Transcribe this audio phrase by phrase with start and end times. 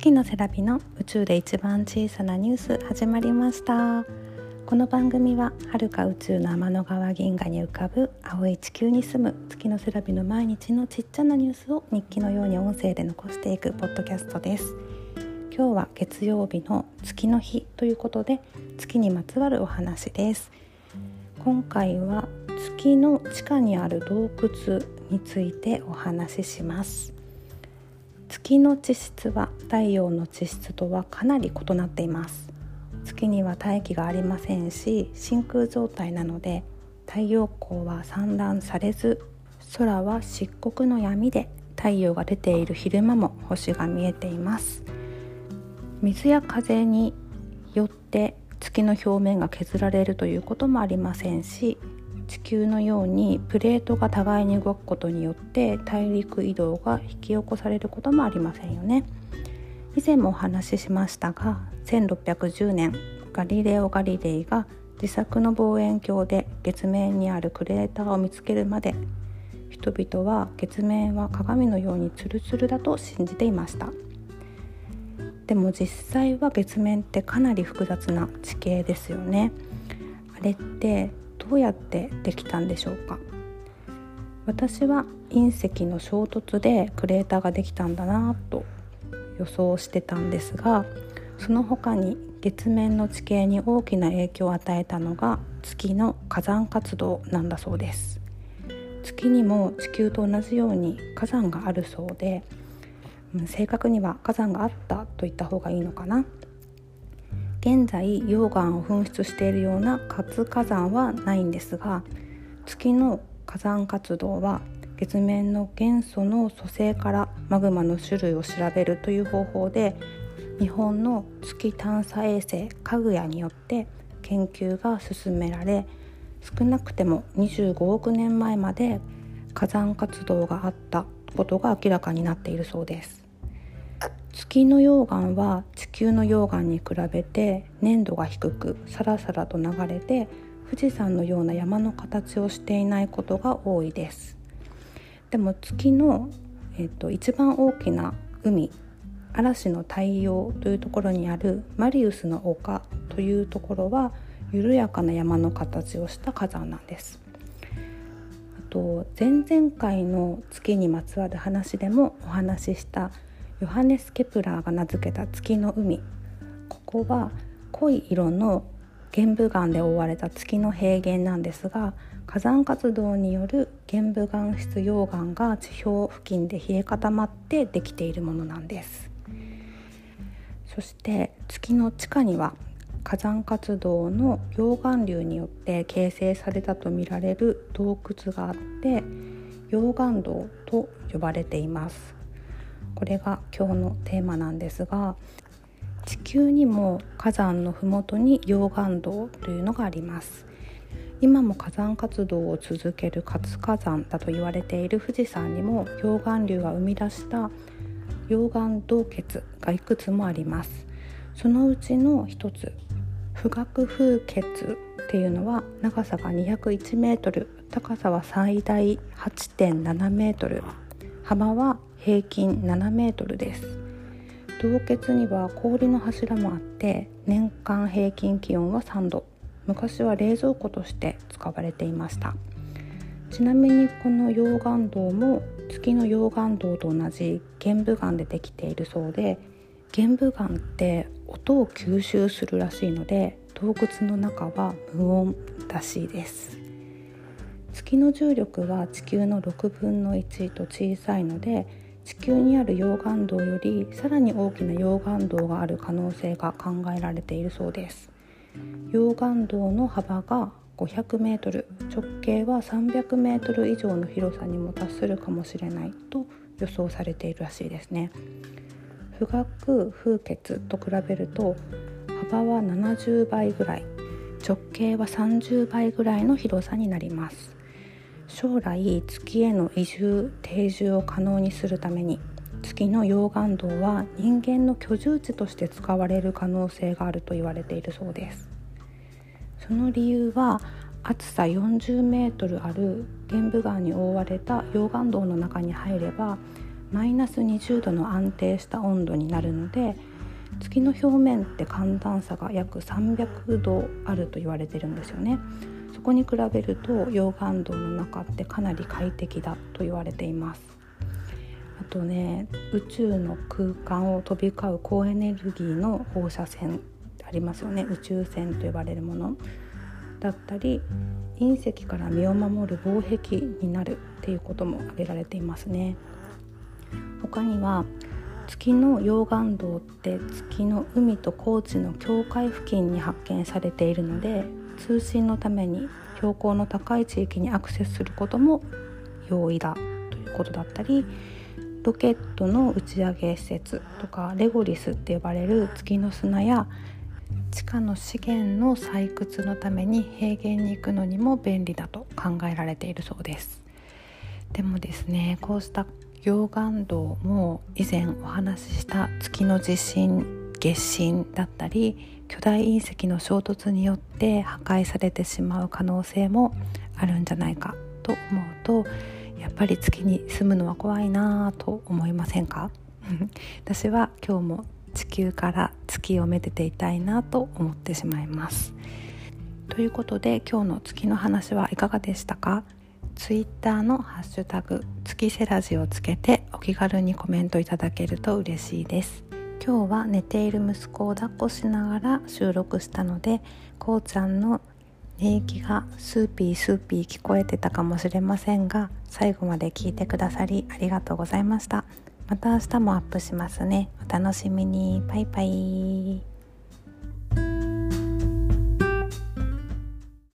[0.00, 4.06] 月のセラピの宇宙で一番小さなニュース始まりました。
[4.64, 14.74] この番組は遥か宇宙の天の川銀河に浮かぶ青い地球に住む月のセラピの毎日のちっちゃなニュースを日記のように音声で残していくポッドキャストです。
[15.54, 18.40] 今日は月曜日の月の日ということで
[18.78, 20.50] 月にまつわるお話です。
[21.44, 22.26] 今回は
[22.78, 27.19] 月の地下にある洞窟についてお話しします。
[28.30, 32.52] 月の地質は太陽の地質とはかなり異なっています。
[33.04, 36.62] 月には大気がありませんし真空状態なので
[37.06, 39.20] 太陽光は散乱されず
[39.76, 44.84] 空は漆黒の闇で太陽が出ている昼間も星が見えています。
[46.00, 47.12] 水や風に
[47.74, 51.78] よって月の表面が削られるということもありませんし
[52.30, 59.02] 地球のようにプレートが互いに動くことによって大陸移動が引き起こされることもありませんよね。
[59.96, 62.94] 以前もお話ししましたが1610年
[63.32, 64.68] ガリレオ・ガリレイが
[65.02, 68.94] 自作の望遠鏡で月面にあるクレーターを見つけるまで
[69.68, 73.88] 人々は月面は鏡のようにツルツルだと信じていました。
[75.48, 79.50] でも実際は月面ってかなり複雑な地形ですよね。
[80.38, 81.10] あれって
[81.52, 83.18] うやってできたんでしょうか？
[84.46, 88.64] 私は隕石の衝突でクレーターができたんだなと
[89.38, 90.84] 予想してたんですが
[91.38, 98.20] その他に月面の地形に大きな影響を与えたのが月の火山活動なんだそうです。
[99.02, 102.42] 月にも地球と同じように火山があるそうで
[103.46, 106.24] 正確には火山があったと言った方がいいのかな？
[107.60, 112.02] 現在溶岩を噴出しているような活火山はないんですが
[112.64, 114.62] 月の火山活動は
[114.96, 119.94] 月面の元素の組成からマグマの種類を調べるという方法で
[120.58, 123.86] 日本の月探査衛星かぐやによって
[124.22, 125.86] 研究が進められ
[126.58, 129.00] 少なくても25億年前まで
[129.52, 131.04] 火山活動があった
[131.36, 133.19] ことが明らかになっているそうです。
[134.32, 140.28] 月の溶岩は地球の溶岩に比べて粘度が低くサラサラと流れて
[140.66, 144.38] 富士山のような山の形をしていないことが多いです。
[145.30, 146.28] でも月の、
[146.78, 148.70] えっと、一番大きな海
[149.32, 154.12] 嵐の太陽というところにあるマリウスの丘というところは
[154.52, 157.20] 緩やかな山の形をした火山なんです。
[158.58, 163.10] あと前々回の月にまつわる話でもお話しした
[163.60, 166.00] ヨハネス・ケプラーが名付けた月の海。
[166.70, 167.30] ここは
[167.72, 168.64] 濃い色の
[169.12, 171.92] 玄武岩で覆われた月の平原なんですが
[172.26, 179.10] 火山活動による玄武岩質溶岩が地表付近で冷え固まってできているものなんです。
[180.74, 182.54] そして月の地下には
[183.04, 189.02] 火山活動の溶岩流によって形成されたとみられる洞窟があって
[189.70, 192.19] 溶岩洞と呼ばれています。
[192.94, 195.16] これが今日のテーマなんですが
[196.06, 200.46] 地球にも火山の麓に溶岩洞というのがあります。
[201.20, 207.50] 今も火山活動を続ける活火山だと言われている富士山にも溶岩流が生み出した
[208.28, 210.86] 溶岩洞穴がいくつもあります。
[211.34, 212.72] そのうちの一つ
[213.34, 220.62] 富岳風穴っていうのは長さが201メートル高さは最大8.7メートル
[221.22, 223.78] 幅は平均7メートルです。
[224.62, 229.24] 洞穴には氷の柱もあって年間平均気温は3度。
[229.66, 232.34] 昔は冷蔵庫として使われていました。
[233.30, 239.38] ちなみにこの溶岩洞も月の溶岩洞と同じ玄武岩でできているそうで
[239.92, 245.36] 玄武岩って音を吸収するらしいので洞窟の中は無音
[245.68, 246.56] らしいです。
[247.72, 251.66] 月の重力は地球の6分の1と小さいので
[252.04, 258.10] 地球にある溶岩洞よりさらに大きな溶岩洞がある可能性が考えられているそうです。
[258.90, 266.26] 溶岩洞の幅が500メートル直径は300メートル以上の広さにも達するかもしれないと
[266.58, 268.10] 予想されているらしいですね。
[269.18, 271.54] 富岳風穴と比べると
[272.30, 273.84] 幅は70倍ぐらい
[274.46, 277.59] 直径は30倍ぐらいの広さになります。
[278.32, 282.20] 将来月への移住定住を可能にするために
[282.62, 288.48] 月の溶岩洞は人間の居住地として使われる可能性があると言われているそうです。
[289.58, 290.60] その理由は
[291.02, 296.38] 厚さ40メートルある玄武岩に覆われた溶岩洞の中に入れば
[296.92, 299.96] マイナス20度の安定した温度になるので
[300.60, 305.38] 月の表面って寒暖差が約300度あると言われてるんですよね。
[306.00, 310.62] そこに比べると溶岩洞の中ってかなり快適だと言われています。
[311.78, 316.80] あとね宇宙の空間を飛び交う高エネルギーの放射線
[317.22, 317.82] ありますよね。
[317.82, 319.36] 宇宙船と呼ばれるもの。
[320.20, 320.80] だったり
[321.38, 325.96] 隕石から身を守る防壁になるっていうことも挙げられていますね。
[327.20, 327.84] 他には
[328.46, 334.46] 月の溶岩洞って月の海と高地の境界付近に発見されているので
[334.86, 338.62] 通信のために標高の高い地域にアクセスすることも
[339.28, 341.04] 容易だということだったり
[341.82, 346.66] ロケットの打ち上げ施設とかレゴリスって呼ばれる月の砂や
[347.50, 353.62] 地下の資源の採掘のために平原に行くのにも便利だと考えられているそうです。
[354.52, 355.86] でもですねこうした
[356.22, 366.54] 溶岩洞も以前お話しした月の地震月震だったり巨大隕石の衝突によって破壊されてしまう可能性も
[366.96, 368.84] あるんじゃないかと思うと
[369.38, 372.70] やっぱり月に住むのは怖いなと思いませんか？
[373.64, 374.64] 私は今日も
[374.94, 378.74] 地球から月をめでていたいなと思ってしまいます。
[379.70, 382.64] ということで今日の月の話はいかがでしたか？
[383.14, 389.24] ツイッターのハッシュタグ月セラジをつけてお気軽にコメントいただけると嬉しいです。
[389.64, 393.40] 今日は寝ている息子を抱っこしながら収録したので
[393.78, 394.60] こうちゃんの
[395.18, 401.84] 寝息がスーピースーピー聞こえてたかもしれませんが最後まで聞いてくださりありがとうございました。
[402.30, 403.90] また明日もアップしますね。
[404.08, 405.02] お楽しみに。
[405.08, 406.29] バイバイ。